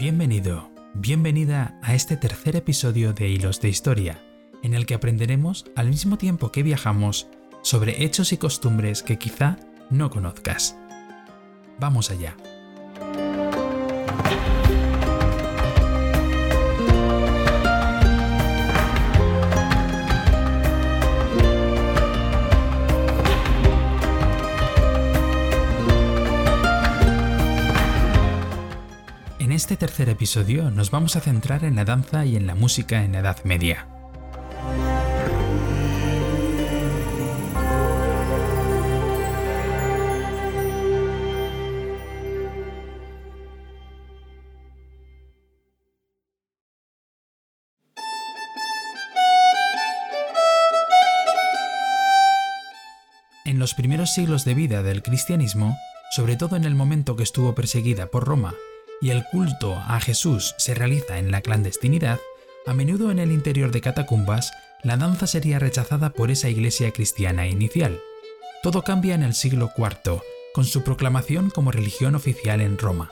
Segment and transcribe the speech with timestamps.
[0.00, 4.24] Bienvenido, bienvenida a este tercer episodio de Hilos de Historia,
[4.62, 7.28] en el que aprenderemos al mismo tiempo que viajamos
[7.60, 9.58] sobre hechos y costumbres que quizá
[9.90, 10.74] no conozcas.
[11.78, 12.34] Vamos allá.
[29.60, 33.12] Este tercer episodio nos vamos a centrar en la danza y en la música en
[33.12, 33.86] la Edad Media.
[53.44, 55.76] En los primeros siglos de vida del cristianismo,
[56.12, 58.54] sobre todo en el momento que estuvo perseguida por Roma
[59.00, 62.20] y el culto a Jesús se realiza en la clandestinidad,
[62.66, 67.46] a menudo en el interior de catacumbas, la danza sería rechazada por esa iglesia cristiana
[67.46, 68.00] inicial.
[68.62, 70.22] Todo cambia en el siglo IV,
[70.54, 73.10] con su proclamación como religión oficial en Roma.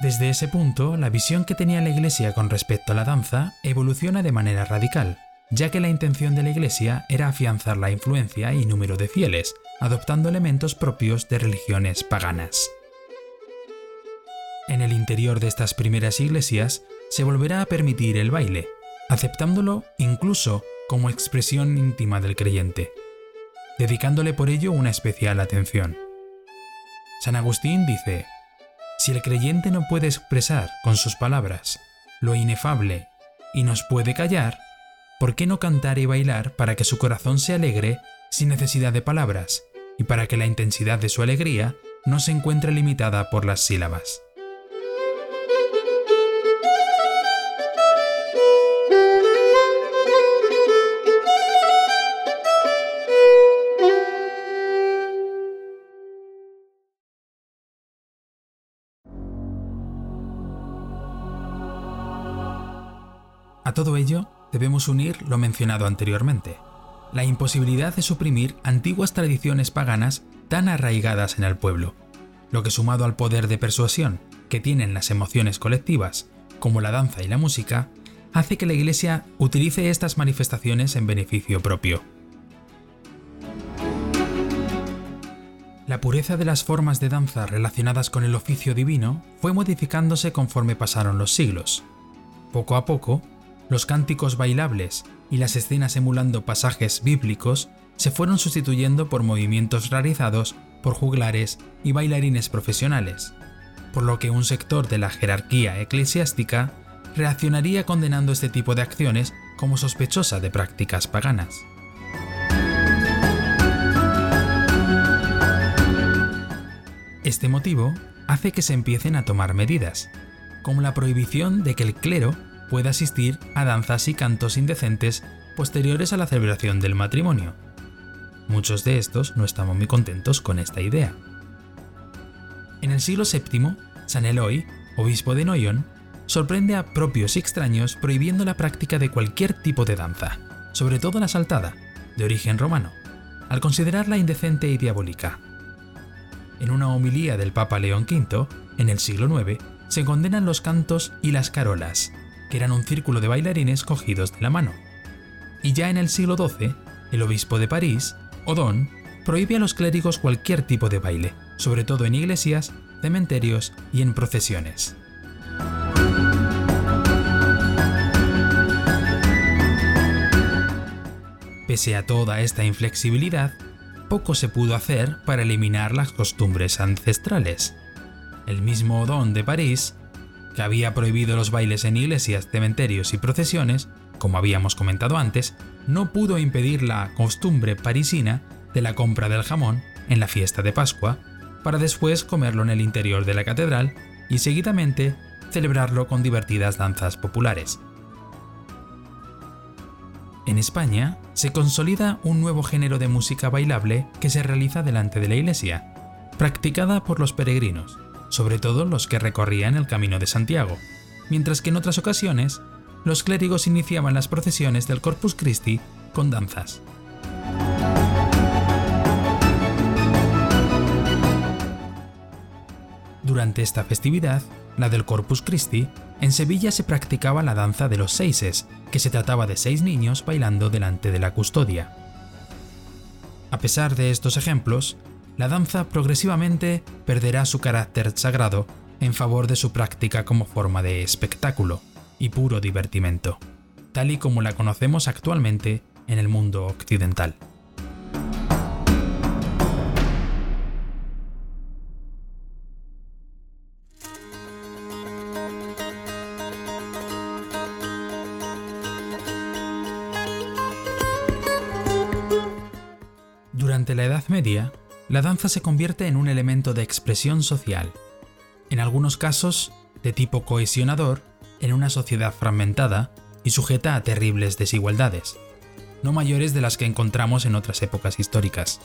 [0.00, 4.22] Desde ese punto, la visión que tenía la Iglesia con respecto a la danza evoluciona
[4.22, 5.18] de manera radical,
[5.50, 9.54] ya que la intención de la Iglesia era afianzar la influencia y número de fieles,
[9.80, 12.70] adoptando elementos propios de religiones paganas.
[14.68, 18.68] En el interior de estas primeras iglesias se volverá a permitir el baile,
[19.08, 22.92] aceptándolo incluso como expresión íntima del creyente,
[23.78, 25.96] dedicándole por ello una especial atención.
[27.20, 28.26] San Agustín dice,
[28.98, 31.80] si el creyente no puede expresar con sus palabras
[32.20, 33.08] lo inefable
[33.54, 34.58] y nos puede callar,
[35.18, 37.98] ¿por qué no cantar y bailar para que su corazón se alegre
[38.30, 39.62] sin necesidad de palabras
[39.98, 44.22] y para que la intensidad de su alegría no se encuentre limitada por las sílabas?
[63.64, 66.56] A todo ello, debemos unir lo mencionado anteriormente,
[67.12, 71.94] la imposibilidad de suprimir antiguas tradiciones paganas tan arraigadas en el pueblo,
[72.50, 77.22] lo que sumado al poder de persuasión que tienen las emociones colectivas, como la danza
[77.22, 77.88] y la música,
[78.32, 82.02] hace que la Iglesia utilice estas manifestaciones en beneficio propio.
[85.86, 90.76] La pureza de las formas de danza relacionadas con el oficio divino fue modificándose conforme
[90.76, 91.82] pasaron los siglos.
[92.52, 93.22] Poco a poco,
[93.68, 100.54] los cánticos bailables y las escenas emulando pasajes bíblicos se fueron sustituyendo por movimientos realizados
[100.82, 103.34] por juglares y bailarines profesionales,
[103.92, 106.72] por lo que un sector de la jerarquía eclesiástica
[107.16, 111.56] reaccionaría condenando este tipo de acciones como sospechosa de prácticas paganas.
[117.24, 117.92] Este motivo
[118.28, 120.08] hace que se empiecen a tomar medidas,
[120.62, 122.36] como la prohibición de que el clero
[122.68, 125.22] pueda asistir a danzas y cantos indecentes
[125.56, 127.54] posteriores a la celebración del matrimonio.
[128.48, 131.14] Muchos de estos no estamos muy contentos con esta idea.
[132.80, 134.64] En el siglo VII, San Eloy,
[134.96, 135.84] obispo de Noyon,
[136.26, 140.38] sorprende a propios y extraños prohibiendo la práctica de cualquier tipo de danza,
[140.72, 141.74] sobre todo la saltada,
[142.16, 142.92] de origen romano,
[143.48, 145.38] al considerarla indecente y diabólica.
[146.60, 148.46] En una homilía del Papa León V,
[148.78, 152.12] en el siglo IX, se condenan los cantos y las carolas,
[152.50, 154.72] que eran un círculo de bailarines cogidos de la mano.
[155.62, 156.74] Y ya en el siglo XII,
[157.12, 158.14] el obispo de París,
[158.44, 158.90] Odón,
[159.24, 162.72] prohíbe a los clérigos cualquier tipo de baile, sobre todo en iglesias,
[163.02, 164.96] cementerios y en procesiones.
[171.66, 173.52] Pese a toda esta inflexibilidad,
[174.08, 177.74] poco se pudo hacer para eliminar las costumbres ancestrales.
[178.46, 179.94] El mismo Odón de París
[180.58, 183.88] que había prohibido los bailes en iglesias, cementerios y procesiones,
[184.18, 185.54] como habíamos comentado antes,
[185.86, 188.42] no pudo impedir la costumbre parisina
[188.74, 191.18] de la compra del jamón en la fiesta de Pascua,
[191.62, 193.94] para después comerlo en el interior de la catedral
[194.28, 195.14] y seguidamente
[195.50, 197.78] celebrarlo con divertidas danzas populares.
[200.44, 205.28] En España se consolida un nuevo género de música bailable que se realiza delante de
[205.28, 205.94] la iglesia,
[206.36, 207.96] practicada por los peregrinos,
[208.28, 210.78] sobre todo los que recorrían el Camino de Santiago,
[211.30, 212.60] mientras que en otras ocasiones
[213.04, 215.80] los clérigos iniciaban las procesiones del Corpus Christi
[216.12, 216.82] con danzas.
[223.22, 224.42] Durante esta festividad,
[224.78, 225.86] la del Corpus Christi,
[226.20, 230.24] en Sevilla se practicaba la danza de los seises, que se trataba de seis niños
[230.24, 231.94] bailando delante de la custodia.
[233.50, 234.96] A pesar de estos ejemplos,
[235.38, 238.66] la danza progresivamente perderá su carácter sagrado
[239.00, 241.80] en favor de su práctica como forma de espectáculo
[242.18, 243.38] y puro divertimento,
[243.92, 247.36] tal y como la conocemos actualmente en el mundo occidental.
[263.52, 264.72] Durante la Edad Media,
[265.08, 267.92] la danza se convierte en un elemento de expresión social,
[268.70, 271.22] en algunos casos de tipo cohesionador
[271.60, 273.10] en una sociedad fragmentada
[273.42, 275.36] y sujeta a terribles desigualdades,
[276.02, 278.80] no mayores de las que encontramos en otras épocas históricas.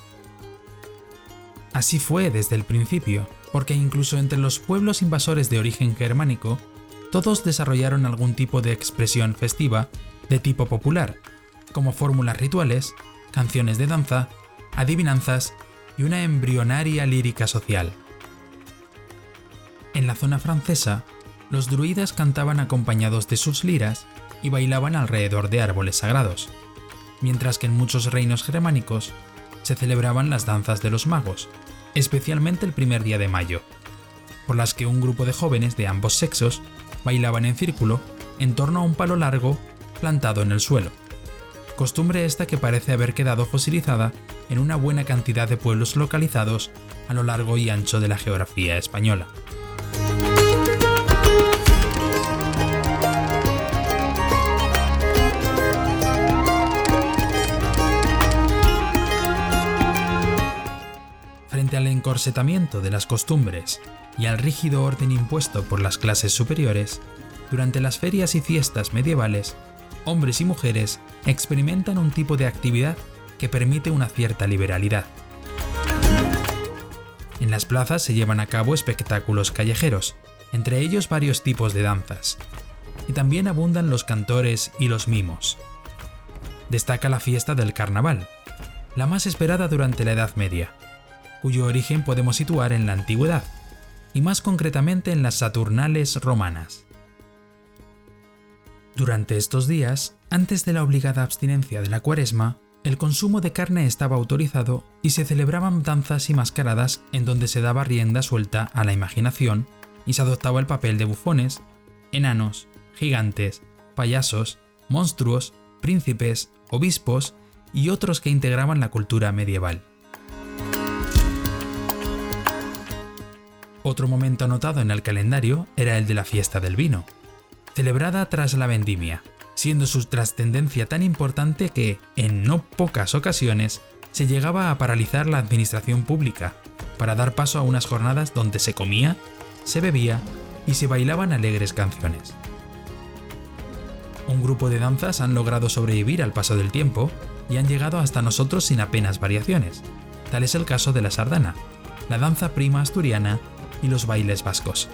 [1.73, 6.57] Así fue desde el principio, porque incluso entre los pueblos invasores de origen germánico,
[7.11, 9.89] todos desarrollaron algún tipo de expresión festiva
[10.29, 11.17] de tipo popular,
[11.73, 12.93] como fórmulas rituales,
[13.31, 14.29] canciones de danza,
[14.75, 15.53] adivinanzas
[15.97, 17.93] y una embrionaria lírica social.
[19.93, 21.03] En la zona francesa,
[21.49, 24.05] los druidas cantaban acompañados de sus liras
[24.41, 26.49] y bailaban alrededor de árboles sagrados,
[27.21, 29.11] mientras que en muchos reinos germánicos
[29.61, 31.47] se celebraban las danzas de los magos,
[31.95, 33.61] especialmente el primer día de mayo,
[34.47, 36.61] por las que un grupo de jóvenes de ambos sexos
[37.03, 38.01] bailaban en círculo
[38.39, 39.57] en torno a un palo largo
[40.01, 40.91] plantado en el suelo.
[41.75, 44.13] Costumbre esta que parece haber quedado fosilizada
[44.49, 46.71] en una buena cantidad de pueblos localizados
[47.07, 49.27] a lo largo y ancho de la geografía española.
[61.47, 63.81] Frente al encorsetamiento de las costumbres
[64.17, 67.01] y al rígido orden impuesto por las clases superiores,
[67.49, 69.55] durante las ferias y fiestas medievales,
[70.05, 72.97] hombres y mujeres experimentan un tipo de actividad
[73.37, 75.05] que permite una cierta liberalidad.
[77.39, 80.15] En las plazas se llevan a cabo espectáculos callejeros,
[80.53, 82.37] entre ellos varios tipos de danzas,
[83.07, 85.57] y también abundan los cantores y los mimos.
[86.69, 88.27] Destaca la fiesta del carnaval,
[88.95, 90.71] la más esperada durante la Edad Media,
[91.41, 93.43] cuyo origen podemos situar en la antigüedad,
[94.13, 96.85] y más concretamente en las Saturnales romanas.
[98.95, 103.87] Durante estos días, antes de la obligada abstinencia de la cuaresma, el consumo de carne
[103.87, 108.83] estaba autorizado y se celebraban danzas y mascaradas en donde se daba rienda suelta a
[108.83, 109.67] la imaginación
[110.05, 111.61] y se adoptaba el papel de bufones,
[112.11, 113.63] enanos, gigantes,
[113.95, 114.59] payasos,
[114.89, 117.33] monstruos, príncipes, obispos
[117.73, 119.81] y otros que integraban la cultura medieval.
[123.81, 127.05] Otro momento anotado en el calendario era el de la fiesta del vino,
[127.75, 129.23] celebrada tras la vendimia,
[129.55, 133.81] siendo su trascendencia tan importante que, en no pocas ocasiones,
[134.11, 136.53] se llegaba a paralizar la administración pública,
[136.97, 139.17] para dar paso a unas jornadas donde se comía,
[139.63, 140.21] se bebía
[140.67, 142.33] y se bailaban alegres canciones.
[144.27, 147.11] Un grupo de danzas han logrado sobrevivir al paso del tiempo
[147.49, 149.81] y han llegado hasta nosotros sin apenas variaciones.
[150.31, 151.55] Tal es el caso de la sardana,
[152.09, 153.39] la danza prima asturiana
[153.81, 154.89] y los bailes vascos.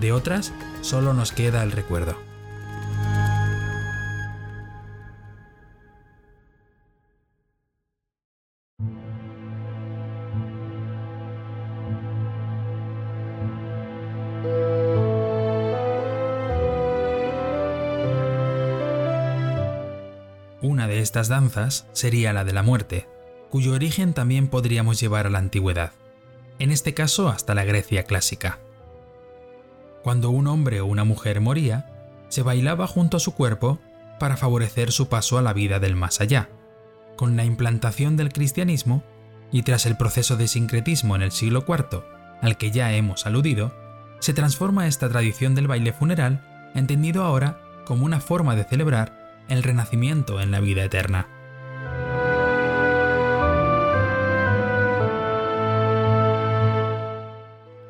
[0.00, 2.16] De otras, solo nos queda el recuerdo.
[20.62, 23.06] Una de estas danzas sería la de la muerte,
[23.50, 25.92] cuyo origen también podríamos llevar a la antigüedad,
[26.58, 28.60] en este caso hasta la Grecia clásica.
[30.02, 31.86] Cuando un hombre o una mujer moría,
[32.28, 33.78] se bailaba junto a su cuerpo
[34.18, 36.48] para favorecer su paso a la vida del más allá.
[37.16, 39.02] Con la implantación del cristianismo
[39.52, 42.02] y tras el proceso de sincretismo en el siglo IV,
[42.40, 43.74] al que ya hemos aludido,
[44.20, 49.62] se transforma esta tradición del baile funeral, entendido ahora como una forma de celebrar el
[49.62, 51.28] renacimiento en la vida eterna.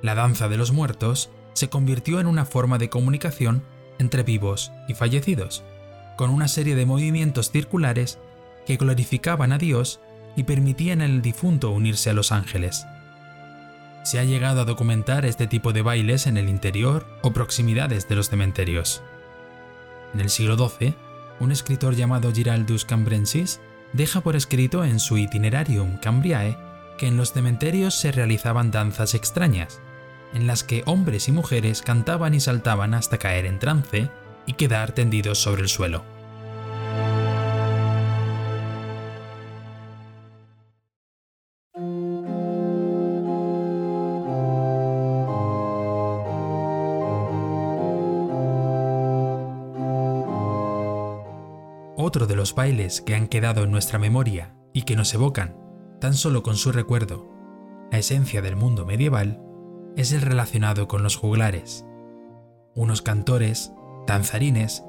[0.02, 3.62] La danza de los muertos se convirtió en una forma de comunicación
[3.99, 5.62] entre vivos y fallecidos,
[6.16, 8.19] con una serie de movimientos circulares
[8.66, 10.00] que glorificaban a Dios
[10.37, 12.87] y permitían al difunto unirse a los ángeles.
[14.02, 18.16] Se ha llegado a documentar este tipo de bailes en el interior o proximidades de
[18.16, 19.02] los cementerios.
[20.14, 20.95] En el siglo XII,
[21.40, 23.61] un escritor llamado Giraldus Cambrensis
[23.92, 26.57] deja por escrito en su Itinerarium Cambriae
[26.99, 29.80] que en los cementerios se realizaban danzas extrañas,
[30.34, 34.08] en las que hombres y mujeres cantaban y saltaban hasta caer en trance
[34.46, 36.04] y quedar tendidos sobre el suelo.
[52.02, 55.56] Otro de los bailes que han quedado en nuestra memoria y que nos evocan,
[56.00, 57.28] tan solo con su recuerdo,
[57.92, 59.50] la esencia del mundo medieval,
[59.97, 61.85] es el relacionado con los juglares.
[62.75, 63.73] Unos cantores,
[64.06, 64.85] danzarines,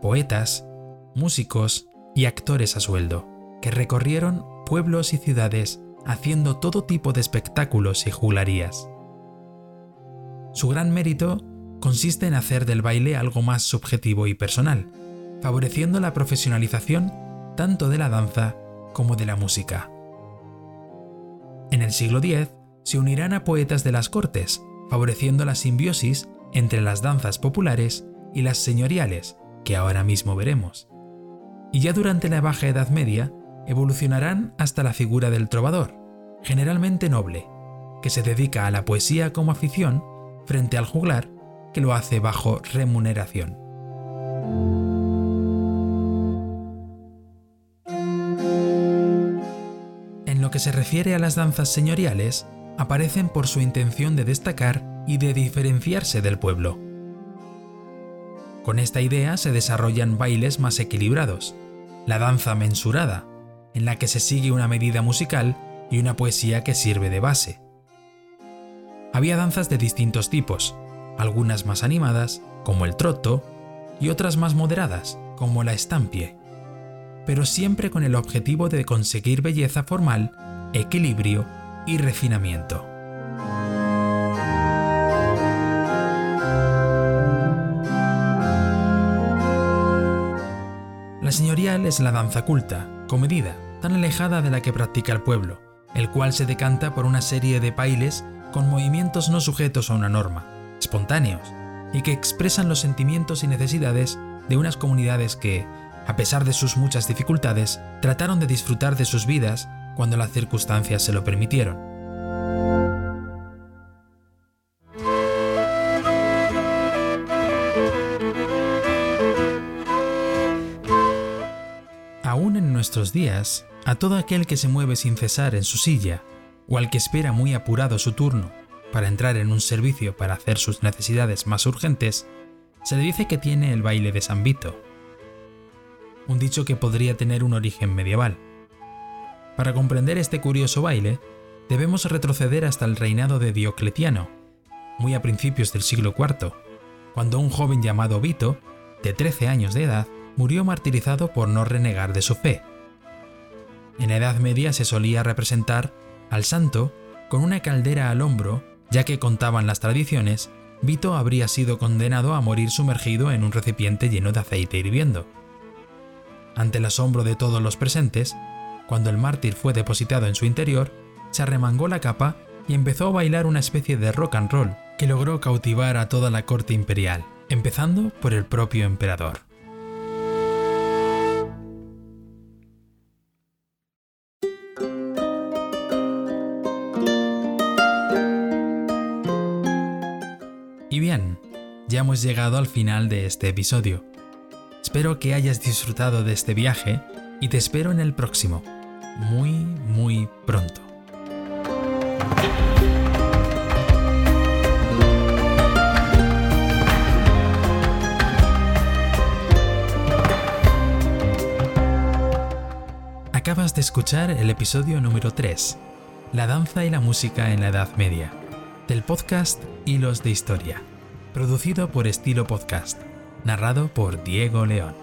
[0.00, 0.66] poetas,
[1.14, 3.28] músicos y actores a sueldo,
[3.62, 8.88] que recorrieron pueblos y ciudades haciendo todo tipo de espectáculos y juglarías.
[10.52, 11.42] Su gran mérito
[11.80, 14.90] consiste en hacer del baile algo más subjetivo y personal,
[15.42, 17.12] favoreciendo la profesionalización
[17.56, 18.56] tanto de la danza
[18.92, 19.90] como de la música.
[21.70, 22.48] En el siglo X
[22.86, 28.42] se unirán a poetas de las cortes, favoreciendo la simbiosis entre las danzas populares y
[28.42, 30.88] las señoriales, que ahora mismo veremos.
[31.72, 33.32] Y ya durante la Baja Edad Media
[33.66, 35.96] evolucionarán hasta la figura del trovador,
[36.44, 37.48] generalmente noble,
[38.02, 40.04] que se dedica a la poesía como afición
[40.46, 41.28] frente al juglar,
[41.74, 43.58] que lo hace bajo remuneración.
[50.24, 52.46] En lo que se refiere a las danzas señoriales,
[52.78, 56.78] aparecen por su intención de destacar y de diferenciarse del pueblo.
[58.62, 61.54] Con esta idea se desarrollan bailes más equilibrados,
[62.06, 63.24] la danza mensurada,
[63.74, 65.56] en la que se sigue una medida musical
[65.90, 67.60] y una poesía que sirve de base.
[69.12, 70.74] Había danzas de distintos tipos,
[71.18, 73.42] algunas más animadas, como el trotto,
[74.00, 76.36] y otras más moderadas, como la estampie,
[77.26, 81.44] pero siempre con el objetivo de conseguir belleza formal, equilibrio
[81.86, 82.86] y refinamiento.
[91.22, 95.60] La señorial es la danza culta, comedida, tan alejada de la que practica el pueblo,
[95.94, 100.08] el cual se decanta por una serie de bailes con movimientos no sujetos a una
[100.08, 100.46] norma,
[100.78, 101.52] espontáneos,
[101.92, 105.66] y que expresan los sentimientos y necesidades de unas comunidades que,
[106.06, 111.02] a pesar de sus muchas dificultades, trataron de disfrutar de sus vidas cuando las circunstancias
[111.02, 111.76] se lo permitieron.
[122.22, 126.22] Aún en nuestros días, a todo aquel que se mueve sin cesar en su silla,
[126.68, 128.50] o al que espera muy apurado su turno
[128.92, 132.26] para entrar en un servicio para hacer sus necesidades más urgentes,
[132.84, 134.80] se le dice que tiene el baile de San Vito.
[136.28, 138.38] Un dicho que podría tener un origen medieval.
[139.56, 141.18] Para comprender este curioso baile,
[141.68, 144.28] debemos retroceder hasta el reinado de Diocletiano,
[144.98, 146.52] muy a principios del siglo IV,
[147.14, 148.58] cuando un joven llamado Vito,
[149.02, 152.62] de 13 años de edad, murió martirizado por no renegar de su fe.
[153.98, 155.92] En la Edad Media se solía representar
[156.30, 156.92] al santo
[157.30, 160.50] con una caldera al hombro, ya que contaban las tradiciones,
[160.82, 165.26] Vito habría sido condenado a morir sumergido en un recipiente lleno de aceite hirviendo.
[166.54, 168.36] Ante el asombro de todos los presentes,
[168.86, 170.92] cuando el mártir fue depositado en su interior,
[171.30, 172.36] se arremangó la capa
[172.68, 176.30] y empezó a bailar una especie de rock and roll que logró cautivar a toda
[176.30, 179.40] la corte imperial, empezando por el propio emperador.
[190.88, 191.38] Y bien,
[191.88, 194.02] ya hemos llegado al final de este episodio.
[194.82, 197.02] Espero que hayas disfrutado de este viaje
[197.40, 198.62] y te espero en el próximo
[199.18, 200.80] muy, muy pronto.
[213.32, 215.78] Acabas de escuchar el episodio número 3,
[216.32, 218.32] La danza y la música en la Edad Media,
[218.88, 220.82] del podcast Hilos de Historia,
[221.32, 223.00] producido por Estilo Podcast,
[223.44, 224.94] narrado por Diego León.